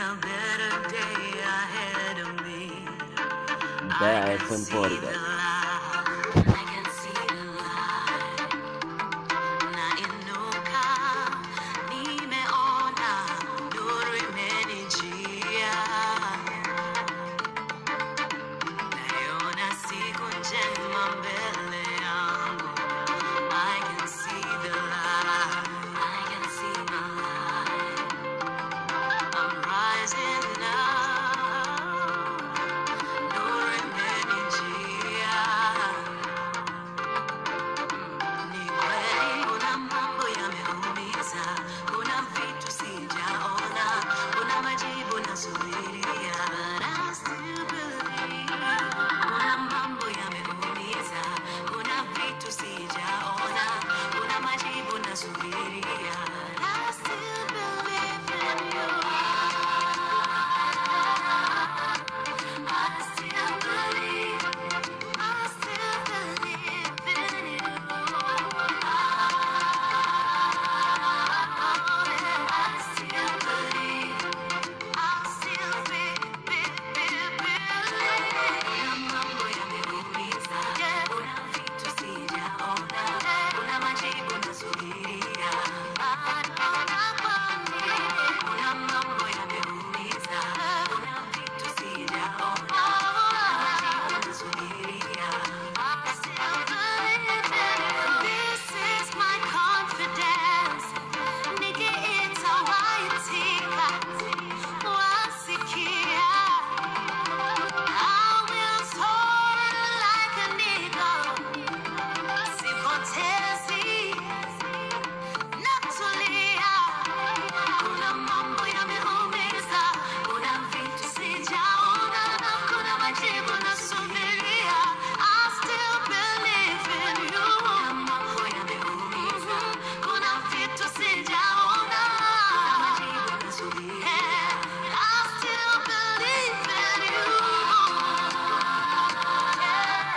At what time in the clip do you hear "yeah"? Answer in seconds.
55.82-56.39